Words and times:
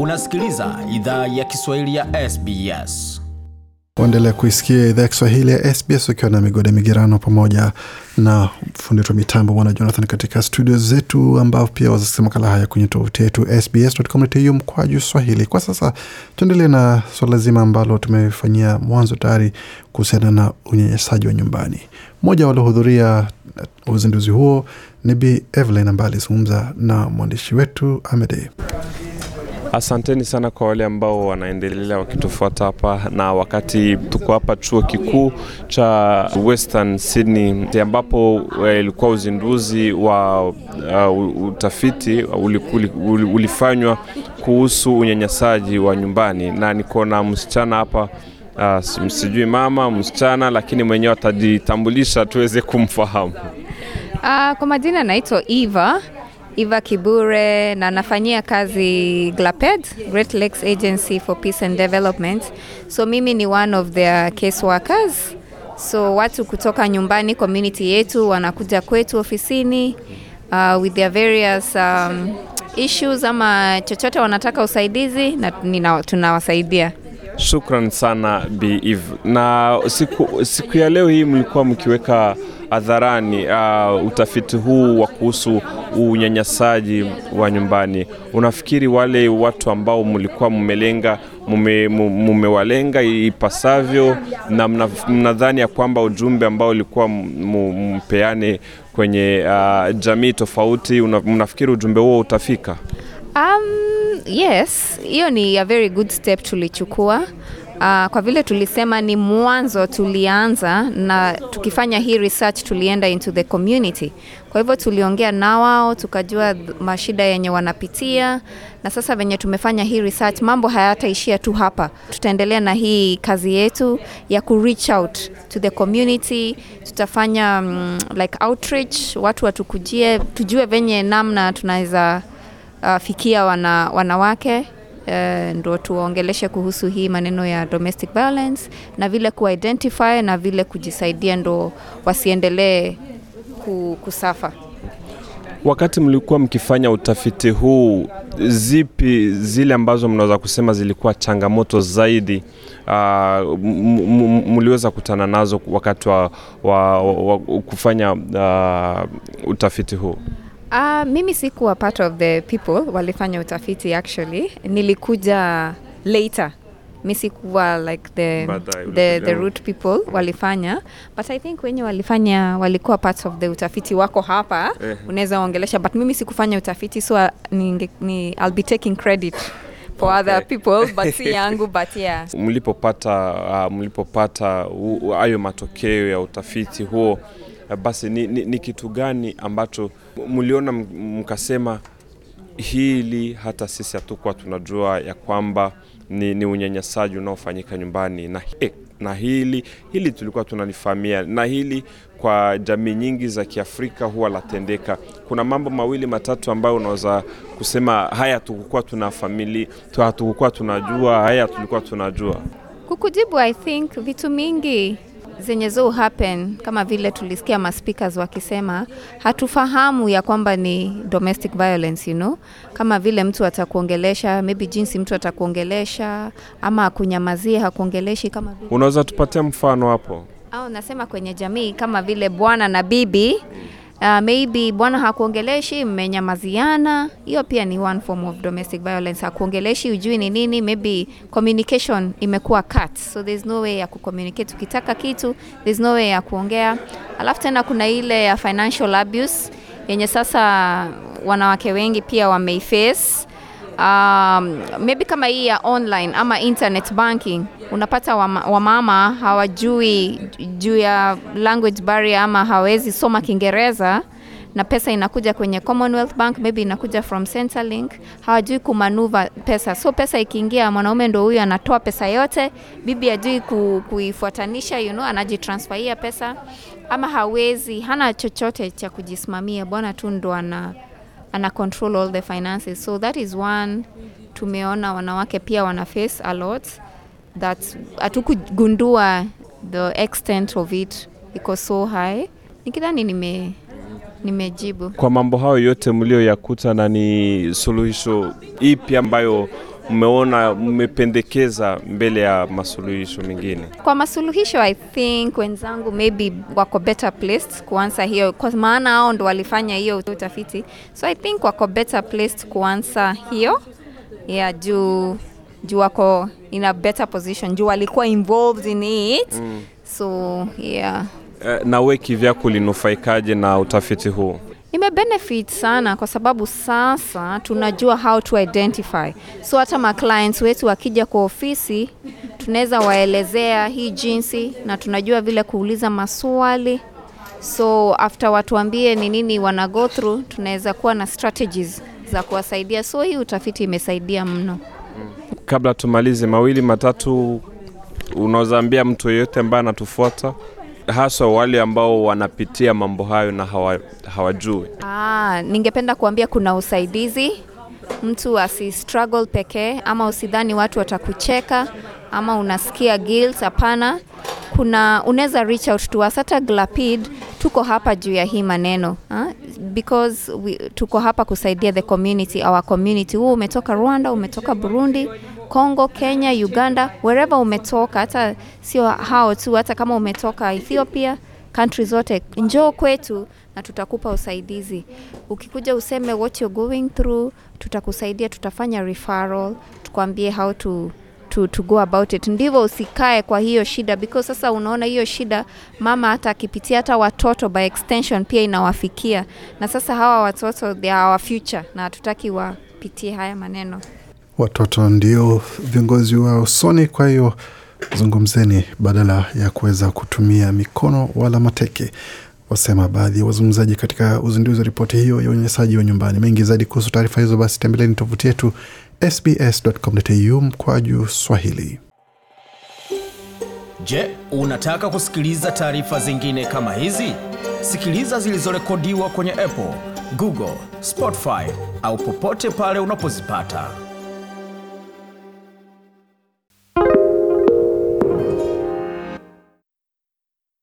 Unasikiliza 0.00 0.78
idhaa 0.94 1.26
ya 1.26 1.44
Kiswahili 1.44 1.94
ya 1.94 2.30
SBS. 2.30 3.20
Waendelea 4.00 4.32
kuisikia 4.32 4.86
idhaa 4.86 5.02
ya 5.02 5.08
Kiswahili 5.08 5.50
ya 5.50 5.74
SBS 5.74 6.08
ukiwa 6.08 6.30
na 6.30 6.40
migode 6.40 6.72
migerano 6.72 7.18
pamoja 7.18 7.72
na 8.16 8.48
fundi 8.74 9.00
wetu 9.00 9.14
mitambo 9.14 9.52
Bwana 9.54 9.72
Jonathan 9.72 10.06
katika 10.06 10.42
studio 10.42 10.78
zetu, 10.78 11.38
ambao 11.38 11.66
pia 11.66 11.90
wazasikia 11.90 12.24
makala 12.24 12.48
haya 12.48 12.66
kwenye 12.66 12.88
tovuti 12.88 13.22
yetu 13.22 13.62
sbs.com.au 13.62 14.54
mkwaju 14.54 15.00
swahili. 15.00 15.46
Kwa 15.46 15.60
sasa 15.60 15.92
tuendelee 16.36 16.68
na 16.68 17.02
swala 17.18 17.38
zima 17.38 17.60
ambalo 17.60 17.98
tumefanyia 17.98 18.78
mwanzo 18.78 19.16
tayari 19.16 19.52
kuhusiana 19.92 20.30
na 20.30 20.52
unyanyasaji 20.66 21.26
wa 21.26 21.34
nyumbani. 21.34 21.80
Mmoja 22.22 22.46
waliohudhuria 22.46 23.28
uzinduzi 23.86 24.30
huo 24.30 24.64
ni 25.04 25.14
Bi 25.14 25.44
Evelyn 25.52 25.88
ambaye 25.88 26.10
alizungumza 26.10 26.72
na 26.76 27.08
mwandishi 27.08 27.54
wetu 27.54 28.00
Amede. 28.04 28.50
Asanteni 29.76 30.24
sana 30.24 30.50
kwa 30.50 30.68
wale 30.68 30.84
ambao 30.84 31.26
wanaendelea 31.26 31.98
wakitufuata 31.98 32.64
hapa, 32.64 33.00
na 33.10 33.32
wakati 33.34 33.96
tuko 33.96 34.32
hapa 34.32 34.56
chuo 34.56 34.82
kikuu 34.82 35.32
cha 35.68 35.84
Western 36.44 36.98
Sydney 36.98 37.80
ambapo 37.82 38.42
ilikuwa 38.80 39.10
uzinduzi 39.10 39.92
wa 39.92 40.48
uh, 40.48 41.42
utafiti 41.48 42.22
uli, 42.22 42.60
uli, 42.72 42.90
uli, 43.06 43.24
ulifanywa 43.24 43.98
kuhusu 44.44 44.98
unyanyasaji 44.98 45.78
wa 45.78 45.96
nyumbani, 45.96 46.50
na 46.50 46.74
niko 46.74 47.04
na 47.04 47.24
msichana 47.24 47.76
hapa 47.76 48.08
uh, 48.56 49.08
sijui 49.08 49.46
mama 49.46 49.90
msichana, 49.90 50.50
lakini 50.50 50.82
mwenyewe 50.82 51.12
atajitambulisha 51.12 52.26
tuweze 52.26 52.62
kumfahamu. 52.62 53.32
Uh, 54.14 54.58
kwa 54.58 54.66
majina 54.66 55.04
naitwa 55.04 55.42
Eva 55.50 56.00
Eva 56.56 56.80
Kibure 56.80 57.74
na 57.74 57.90
nafanyia 57.90 58.42
kazi 58.42 59.30
GLAPED, 59.36 59.86
Great 60.10 60.34
Lakes 60.34 60.64
Agency 60.64 61.18
for 61.20 61.36
Peace 61.40 61.62
and 61.66 61.76
Development. 61.76 62.42
So 62.88 63.06
mimi 63.06 63.34
ni 63.34 63.46
one 63.46 63.74
of 63.76 63.90
their 63.90 64.30
case 64.30 64.62
workers. 64.66 65.34
So 65.76 66.14
watu 66.16 66.44
kutoka 66.44 66.88
nyumbani 66.88 67.34
community 67.34 67.88
yetu 67.90 68.28
wanakuja 68.28 68.80
kwetu 68.80 69.18
ofisini 69.18 69.96
uh, 70.52 70.82
with 70.82 70.94
their 70.94 71.10
various 71.10 71.74
um, 71.74 72.34
issues 72.76 73.24
ama 73.24 73.80
chochote 73.84 74.20
wanataka 74.20 74.62
usaidizi 74.62 75.36
na 75.36 75.50
tunawasaidia. 76.02 76.92
Shukran 77.36 77.90
sana 77.90 78.46
Bi 78.50 78.80
Eve. 78.82 79.02
Na 79.24 79.78
siku, 79.86 80.44
siku 80.44 80.78
ya 80.78 80.90
leo 80.90 81.08
hii 81.08 81.24
mlikuwa 81.24 81.64
mkiweka 81.64 82.36
hadharani 82.70 83.46
uh, 83.46 84.06
utafiti 84.06 84.56
huu 84.56 85.00
wa 85.00 85.06
kuhusu 85.06 85.62
unyanyasaji 85.96 87.04
wa 87.36 87.50
nyumbani. 87.50 88.06
Unafikiri 88.32 88.86
wale 88.86 89.28
watu 89.28 89.70
ambao 89.70 90.04
mlikuwa 90.04 90.50
mmelenga 90.50 91.18
mumewalenga 91.48 93.02
mume 93.02 93.26
ipasavyo, 93.26 94.16
na 94.50 94.68
mnadhani 95.08 95.60
ya 95.60 95.68
kwamba 95.68 96.02
ujumbe 96.02 96.46
ambao 96.46 96.68
ulikuwa 96.68 97.08
mpeane 97.08 98.60
kwenye 98.92 99.44
uh, 99.46 99.96
jamii 99.98 100.32
tofauti, 100.32 101.00
mnafikiri 101.00 101.72
ujumbe 101.72 102.00
huo 102.00 102.18
utafika? 102.18 102.76
Um, 103.34 103.62
yes, 104.26 105.00
hiyo 105.02 105.30
ni 105.30 105.58
a 105.58 105.64
very 105.64 105.88
good 105.88 106.08
step 106.10 106.42
tulichukua. 106.42 107.22
Uh, 107.80 108.06
kwa 108.06 108.22
vile 108.22 108.42
tulisema 108.42 109.00
ni 109.00 109.16
mwanzo 109.16 109.86
tulianza 109.86 110.82
na 110.82 111.32
tukifanya 111.50 111.98
hii 111.98 112.18
research 112.18 112.62
tulienda 112.62 113.08
into 113.08 113.32
the 113.32 113.44
community. 113.44 114.12
Kwa 114.50 114.60
hivyo 114.60 114.76
tuliongea 114.76 115.32
na 115.32 115.58
wao 115.58 115.94
tukajua 115.94 116.54
mashida 116.80 117.24
yenye 117.24 117.50
wanapitia, 117.50 118.40
na 118.84 118.90
sasa 118.90 119.16
venye 119.16 119.36
tumefanya 119.36 119.84
hii 119.84 120.00
research, 120.00 120.40
mambo 120.42 120.68
hayataishia 120.68 121.38
tu 121.38 121.52
hapa. 121.52 121.90
Tutaendelea 122.10 122.60
na 122.60 122.72
hii 122.72 123.16
kazi 123.16 123.54
yetu 123.54 124.00
ya 124.28 124.40
ku 124.40 124.62
reach 124.62 124.88
out 124.90 125.18
to 125.48 125.60
the 125.60 125.70
community. 125.70 126.56
Tutafanya 126.84 127.58
um, 127.64 127.98
like 128.14 128.38
outreach, 128.44 129.16
watu 129.16 129.44
watukujie, 129.44 130.18
tujue 130.18 130.66
venye 130.66 131.02
namna 131.02 131.52
tunaweza 131.52 132.22
uh, 132.82 132.96
fikia 132.96 133.44
wana, 133.44 133.90
wanawake 133.94 134.68
uh, 135.06 135.56
ndo 135.56 135.78
tuwaongeleshe 135.78 136.48
kuhusu 136.48 136.86
hii 136.86 137.08
maneno 137.08 137.46
ya 137.46 137.66
domestic 137.66 138.12
violence 138.14 138.70
na 138.98 139.08
vile 139.08 139.30
kuidentify 139.30 140.22
na 140.22 140.38
vile 140.38 140.64
kujisaidia 140.64 141.36
ndo 141.36 141.72
wasiendelee 142.04 142.96
kusafa. 144.04 144.52
Wakati 145.64 146.00
mlikuwa 146.00 146.38
mkifanya 146.38 146.90
utafiti 146.90 147.50
huu, 147.50 148.08
zipi 148.48 149.30
zile 149.30 149.74
ambazo 149.74 150.08
mnaweza 150.08 150.38
kusema 150.38 150.72
zilikuwa 150.72 151.14
changamoto 151.14 151.80
zaidi 151.80 152.42
uh, 152.86 153.58
mliweza 154.48 154.90
kutana 154.90 155.26
nazo 155.26 155.60
wakati 155.66 156.08
wa, 156.08 156.30
wa, 156.62 157.02
wa, 157.02 157.32
wa 157.32 157.38
kufanya 157.38 158.12
uh, 158.12 159.50
utafiti 159.50 159.96
huu? 159.96 160.16
Uh, 160.76 161.04
mimi 161.06 161.34
sikuwa 161.34 161.74
part 161.74 162.00
of 162.00 162.12
the 162.16 162.40
people 162.40 162.90
walifanya 162.92 163.40
utafiti 163.40 163.94
actually. 163.94 164.52
Nilikuja 164.64 165.74
later. 166.04 166.52
Mi 167.04 167.14
sikuwa 167.14 167.78
like 167.78 168.10
the, 168.14 168.46
the, 168.94 169.20
the 169.20 169.34
root 169.34 169.60
people 169.62 169.98
walifanya 170.12 170.82
but 171.16 171.30
I 171.30 171.38
think 171.38 171.62
wenye 171.62 171.82
walifanya 171.82 172.58
walikuwa 172.58 172.98
part 172.98 173.26
of 173.26 173.38
the 173.38 173.48
utafiti 173.48 173.94
wako 173.94 174.20
hapa 174.20 174.74
unaweza 175.08 175.40
ongelesha 175.40 175.78
but 175.78 175.94
mimi 175.94 176.14
sikufanya 176.14 176.58
utafiti 176.58 177.00
so 177.00 177.30
ni, 177.50 177.90
ni, 178.00 178.28
I'll 178.28 178.50
be 178.50 178.62
taking 178.62 178.96
credit 178.96 179.34
for 179.98 180.08
okay. 180.08 180.20
other 180.20 180.46
people 180.46 180.92
but 180.94 181.14
si 181.14 181.30
yangu 181.38 181.66
but 181.66 181.96
yeah. 181.96 182.34
Mlipopata 182.34 183.34
uh, 183.66 183.72
mlipopata 183.72 184.66
hayo 185.18 185.38
matokeo 185.38 186.08
ya 186.08 186.20
utafiti 186.20 186.84
huo 186.84 187.18
basi 187.82 188.10
ni, 188.10 188.26
ni, 188.26 188.44
ni 188.44 188.58
kitu 188.58 188.88
gani 188.88 189.34
ambacho 189.38 189.90
mliona 190.28 190.72
mkasema 190.72 191.80
hili 192.56 193.32
hata 193.32 193.68
sisi 193.68 193.96
hatukuwa 193.96 194.34
tunajua 194.34 195.00
ya 195.00 195.14
kwamba 195.14 195.72
ni, 196.10 196.34
ni 196.34 196.44
unyanyasaji 196.46 197.18
unaofanyika 197.18 197.78
nyumbani 197.78 198.28
na, 198.28 198.38
he, 198.60 198.72
na 199.00 199.14
hili 199.14 199.64
hili 199.92 200.12
tulikuwa 200.12 200.44
tunalifahamia 200.44 201.22
na 201.22 201.44
hili 201.44 201.84
kwa 202.18 202.58
jamii 202.58 202.94
nyingi 202.94 203.28
za 203.28 203.44
Kiafrika 203.44 204.04
huwa 204.04 204.28
latendeka. 204.28 204.96
Kuna 205.28 205.44
mambo 205.44 205.70
mawili 205.70 206.06
matatu 206.06 206.50
ambayo 206.50 206.76
unaweza 206.76 207.22
kusema 207.58 208.06
haya 208.06 208.40
tukukuwa 208.40 208.82
tuna 208.82 209.10
famili 209.10 209.68
hatukukuwa 209.96 210.50
tunajua, 210.50 211.22
haya 211.22 211.48
tulikuwa 211.48 211.80
tunajua. 211.80 212.40
Kukujibu, 212.88 213.38
I 213.38 213.54
think 213.54 214.00
vitu 214.00 214.30
mingi 214.30 214.96
zenye 215.40 215.68
zo 215.68 215.90
happen 215.90 216.56
kama 216.56 216.84
vile 216.84 217.10
tulisikia 217.10 217.58
maspeakers 217.58 218.16
wakisema, 218.16 218.86
hatufahamu 219.18 220.08
ya 220.08 220.22
kwamba 220.22 220.56
ni 220.56 221.02
domestic 221.08 221.52
violence 221.52 222.10
you 222.10 222.16
know? 222.16 222.38
Kama 222.72 222.98
vile 222.98 223.24
mtu 223.24 223.44
atakuongelesha 223.44 224.42
maybe 224.42 224.66
jinsi 224.66 224.98
mtu 224.98 225.14
atakuongelesha 225.14 226.30
ama 226.62 226.86
akunyamazie 226.86 227.58
hakuongeleshi 227.58 228.30
kama 228.30 228.52
vile. 228.54 228.68
Unaweza 228.70 229.04
tupatia 229.04 229.42
mfano 229.42 229.88
hapo? 229.88 230.24
Au 230.52 230.68
nasema 230.68 231.06
kwenye 231.06 231.34
jamii 231.34 231.72
kama 231.72 232.02
vile 232.02 232.28
bwana 232.28 232.68
na 232.68 232.82
bibi 232.82 233.36
Uh, 234.00 234.20
maybe 234.20 234.72
bwana 234.72 234.98
hakuongeleshi, 234.98 235.84
mmenyamaziana, 235.84 237.10
hiyo 237.24 237.44
pia 237.44 237.64
ni 237.64 237.78
one 237.78 238.00
form 238.00 238.24
of 238.24 238.36
domestic 238.36 238.82
violence. 238.82 239.24
Hakuongeleshi, 239.24 239.90
ujui 239.90 240.18
ni 240.18 240.30
nini, 240.30 240.62
maybe 240.62 241.06
communication 241.30 242.12
imekuwa 242.20 242.62
cut, 242.62 242.96
so 242.98 243.22
there's 243.22 243.44
no 243.46 243.60
way 243.60 243.78
ya 243.78 243.86
kucommunicate. 243.86 244.54
Ukitaka 244.54 244.94
kitu 244.94 245.34
there's 245.64 245.80
no 245.80 245.92
way 245.92 246.08
ya 246.08 246.20
kuongea. 246.22 246.78
Alafu 247.18 247.40
tena 247.40 247.62
kuna 247.62 247.88
ile 247.88 248.24
ya 248.24 248.36
financial 248.36 248.94
abuse 248.94 249.50
yenye 249.88 250.06
sasa 250.06 250.40
wanawake 251.24 251.72
wengi 251.72 252.02
pia 252.02 252.28
wameiface. 252.28 253.26
Um, 253.78 254.58
maybe 254.78 255.04
kama 255.04 255.26
hii 255.26 255.46
ya 255.46 255.60
online 255.62 256.14
ama 256.14 256.40
internet 256.40 256.92
banking 256.92 257.44
unapata 257.70 258.16
wamama 258.16 259.08
wa 259.08 259.14
hawajui 259.14 260.20
juu 260.58 260.76
ya 260.76 261.16
language 261.34 261.82
barrier 261.82 262.18
ama 262.20 262.44
hawezi 262.44 262.92
soma 262.92 263.20
Kiingereza 263.20 264.02
na 264.54 264.64
pesa 264.64 264.92
inakuja 264.92 265.34
kwenye 265.34 265.60
Commonwealth 265.60 266.14
Bank, 266.16 266.38
maybe 266.38 266.62
inakuja 266.62 267.02
from 267.02 267.26
Centrelink, 267.26 267.92
hawajui 268.20 268.58
kumanuva 268.58 269.30
pesa. 269.44 269.74
So 269.74 269.92
pesa 269.92 270.18
ikiingia, 270.20 270.70
mwanaume 270.70 271.08
ndo 271.08 271.22
huyu 271.22 271.40
anatoa 271.40 271.80
pesa 271.80 272.06
yote, 272.08 272.50
bibi 272.84 273.08
hajui 273.08 273.40
ku, 273.40 273.82
kuifuatanisha 273.88 274.78
you 274.80 274.92
know, 274.92 275.04
anajitransferia 275.04 275.96
pesa 275.96 276.36
ama 276.90 277.08
hawezi, 277.08 277.80
hana 277.80 278.14
chochote 278.14 278.70
cha 278.70 278.90
kujisimamia, 278.90 279.64
bwana 279.64 279.92
tu 279.94 280.10
ndo 280.10 280.34
ana 280.34 280.74
ana 281.36 281.50
control 281.50 281.96
all 281.96 282.12
the 282.12 282.22
finances. 282.22 282.84
So 282.84 282.98
that 282.98 283.16
is 283.16 283.34
one 283.34 283.84
tumeona 284.34 284.94
wanawake 284.94 285.38
pia 285.38 285.64
wana 285.64 285.84
face 285.86 286.20
a 286.24 286.34
lot 286.34 286.62
that 287.38 287.58
hatukugundua 287.98 289.26
the 289.70 289.92
extent 290.02 290.56
of 290.56 290.72
it 290.72 291.08
iko 291.34 291.56
so 291.56 291.86
high. 291.86 292.28
Nikidhani 292.64 293.04
nime 293.04 293.52
nimejibu. 294.24 294.90
Kwa 294.90 295.10
mambo 295.10 295.36
hayo 295.38 295.58
yote 295.58 295.92
mlioyakuta, 295.92 296.74
na 296.74 296.88
ni 296.88 297.54
suluhisho 297.54 298.34
ipi 298.60 298.96
ambayo 298.96 299.48
mmeona 299.90 300.54
mmependekeza 300.54 301.80
mbele 301.86 302.20
ya 302.20 302.46
masuluhisho 302.46 303.22
mengine? 303.22 303.62
Kwa 303.84 303.94
masuluhisho 303.94 304.60
I 304.62 304.74
think 304.74 305.38
wenzangu 305.38 305.92
maybe 305.92 306.32
wako 306.56 306.78
better 306.78 307.12
placed 307.12 307.62
kuansa 307.64 308.04
hiyo, 308.04 308.32
kwa 308.32 308.50
maana 308.50 308.90
hao 308.90 309.12
ndo 309.12 309.24
walifanya 309.24 309.76
hiyo 309.76 309.96
utafiti, 309.98 310.64
so 310.94 311.06
I 311.06 311.14
think 311.14 311.44
wako 311.44 311.66
better 311.66 312.04
placed 312.08 312.46
kuansa 312.48 313.12
hiyo 313.30 313.62
yeah, 314.26 314.54
juu 314.58 315.16
juu 315.64 315.78
wako 315.78 316.28
in 316.50 316.64
a 316.64 316.72
better 316.72 317.08
position 317.08 317.54
juu 317.54 317.66
walikuwa 317.66 318.06
involved 318.06 318.66
in 318.66 318.82
it 318.82 319.32
mm. 319.40 319.62
so 319.98 320.48
yeah 320.58 321.04
Eh, 321.44 321.60
na 321.64 321.80
we 321.80 321.96
kivyako 321.98 322.48
ulinufaikaje 322.48 323.34
na 323.34 323.58
utafiti 323.58 324.08
huu? 324.08 324.40
Imebenefit 324.76 325.50
sana 325.50 325.96
kwa 325.96 326.06
sababu 326.06 326.46
sasa 326.46 327.40
tunajua 327.40 327.96
how 327.96 328.20
to 328.20 328.38
identify. 328.40 329.12
So 329.42 329.58
hata 329.58 329.78
maclients 329.78 330.42
wetu 330.42 330.66
wakija 330.66 331.06
kwa 331.06 331.24
ofisi 331.24 331.90
tunaweza 332.38 332.80
waelezea 332.80 333.66
hii 333.68 333.90
jinsi 333.90 334.52
na 334.66 334.76
tunajua 334.76 335.20
vile 335.20 335.42
kuuliza 335.42 335.90
maswali. 335.90 336.80
So 337.40 337.94
after 337.94 338.28
watuambie 338.30 338.94
ni 338.94 339.08
nini 339.08 339.38
wana 339.38 339.68
go 339.68 339.88
through 339.88 340.28
tunaweza 340.28 340.74
kuwa 340.74 340.94
na 340.94 341.06
strategies 341.06 341.82
za 342.12 342.22
kuwasaidia. 342.22 342.82
So 342.82 343.02
hii 343.02 343.16
utafiti 343.16 343.64
imesaidia 343.64 344.24
mno. 344.24 344.58
Kabla 345.46 345.74
tumalize, 345.74 346.26
mawili 346.26 346.62
matatu 346.62 347.40
unaweza 348.16 348.58
ambia 348.58 348.84
mtu 348.84 349.10
yeyote 349.10 349.40
ambaye 349.40 349.60
anatufuata, 349.60 350.34
haswa 350.86 351.32
wale 351.32 351.60
ambao 351.60 352.04
wanapitia 352.04 352.74
mambo 352.74 353.04
hayo 353.04 353.32
na 353.32 353.44
hawa, 353.44 353.78
hawajui 354.16 354.66
Ah, 354.82 355.42
ningependa 355.42 355.94
kuambia 355.94 356.26
kuna 356.26 356.54
usaidizi, 356.56 357.32
mtu 358.02 358.38
asi 358.38 358.72
struggle 358.72 359.26
pekee, 359.26 359.80
ama 359.84 360.06
usidhani 360.06 360.54
watu 360.54 360.78
watakucheka 360.78 361.68
ama 362.12 362.38
unasikia 362.38 362.98
guilt. 362.98 363.40
Hapana, 363.40 363.98
kuna 364.56 365.02
unaweza 365.06 365.44
reach 365.44 365.68
out 365.68 365.90
to 365.90 365.98
us. 365.98 366.14
Hata 366.14 366.40
Glapid 366.40 367.08
tuko 367.38 367.62
hapa 367.62 367.94
juu 367.96 368.12
ya 368.12 368.24
hii 368.24 368.42
maneno 368.42 368.96
ha? 369.08 369.26
because 369.58 370.32
we, 370.32 370.54
tuko 370.74 370.98
hapa 371.00 371.24
kusaidia 371.24 371.72
the 371.72 371.82
community, 371.82 372.42
our 372.42 372.62
community. 372.62 373.16
Huu 373.16 373.32
umetoka 373.32 373.74
Rwanda, 373.74 374.12
umetoka 374.12 374.54
Burundi, 374.54 375.08
Congo, 375.48 375.88
Kenya, 375.88 376.30
Uganda, 376.32 376.90
wherever 377.02 377.38
umetoka, 377.38 378.00
hata 378.00 378.34
sio 378.60 378.88
hao 378.88 379.34
tu, 379.34 379.52
hata 379.54 379.74
kama 379.74 379.96
umetoka 379.96 380.52
Ethiopia 380.52 381.18
country 381.52 381.84
zote 381.84 382.22
njoo 382.36 382.72
kwetu 382.72 383.26
na 383.56 383.62
tutakupa 383.62 384.10
usaidizi. 384.10 384.84
Ukikuja 385.30 385.74
useme 385.74 386.12
what 386.12 386.40
you're 386.40 386.54
going 386.54 386.88
through 386.88 387.32
tutakusaidia 387.58 388.28
tutafanya 388.28 388.82
referral 388.82 389.54
tukwambie 389.82 390.30
how 390.30 390.52
to 390.52 390.90
to, 391.28 391.46
to 391.46 391.62
go 391.62 391.80
about 391.80 392.12
it. 392.12 392.26
Ndivyo 392.28 392.62
usikae 392.62 393.22
kwa 393.22 393.40
hiyo 393.40 393.64
shida 393.64 393.96
because 393.96 394.26
sasa 394.26 394.52
unaona 394.52 394.86
hiyo 394.86 395.04
shida 395.04 395.44
mama 395.80 396.08
hata 396.08 396.30
akipitia 396.30 396.76
hata 396.76 396.96
watoto 396.96 397.48
by 397.48 397.64
extension 397.64 398.24
pia 398.24 398.42
inawafikia. 398.42 399.24
Na 399.60 399.68
sasa 399.68 399.94
hawa 399.94 400.22
watoto 400.22 400.74
they 400.74 400.92
are 400.92 401.10
our 401.10 401.18
future 401.18 401.62
na 401.74 401.82
hatutaki 401.82 402.30
wapitie 402.30 403.12
haya 403.12 403.36
maneno 403.36 403.80
Watoto 404.38 404.88
ndio 404.90 405.42
viongozi 405.58 406.16
wa 406.16 406.40
usoni, 406.40 406.86
kwa 406.86 407.08
hiyo 407.08 407.32
zungumzeni 407.96 408.64
badala 408.78 409.24
ya 409.34 409.50
kuweza 409.50 409.90
kutumia 409.90 410.52
mikono 410.52 411.08
wala 411.14 411.40
mateke, 411.40 411.90
wasema 412.50 412.88
baadhi 412.88 413.18
ya 413.18 413.24
wazungumzaji 413.24 413.76
katika 413.76 414.20
uzinduzi 414.20 414.58
wa 414.58 414.64
ripoti 414.64 414.96
hiyo 414.96 415.20
ya 415.22 415.30
unyanyasaji 415.30 415.76
wa 415.76 415.84
nyumbani. 415.84 416.18
Mengi 416.20 416.44
zaidi 416.44 416.64
kuhusu 416.64 416.90
taarifa 416.90 417.20
hizo, 417.20 417.36
basi 417.36 417.60
tembeleni 417.60 417.94
tovuti 417.94 418.26
yetu 418.26 418.52
sbs.com.au 419.10 420.40
mkwaju 420.40 421.08
Swahili. 421.08 421.80
Je, 423.84 424.10
unataka 424.32 424.88
kusikiliza 424.90 425.50
taarifa 425.50 426.00
zingine 426.00 426.46
kama 426.46 426.72
hizi? 426.74 427.12
Sikiliza 427.60 428.20
zilizorekodiwa 428.20 429.08
kwenye 429.10 429.32
Apple, 429.32 429.74
Google, 430.16 430.54
Spotify 430.80 431.52
au 431.82 431.96
popote 431.96 432.50
pale 432.50 432.78
unapozipata. 432.78 433.85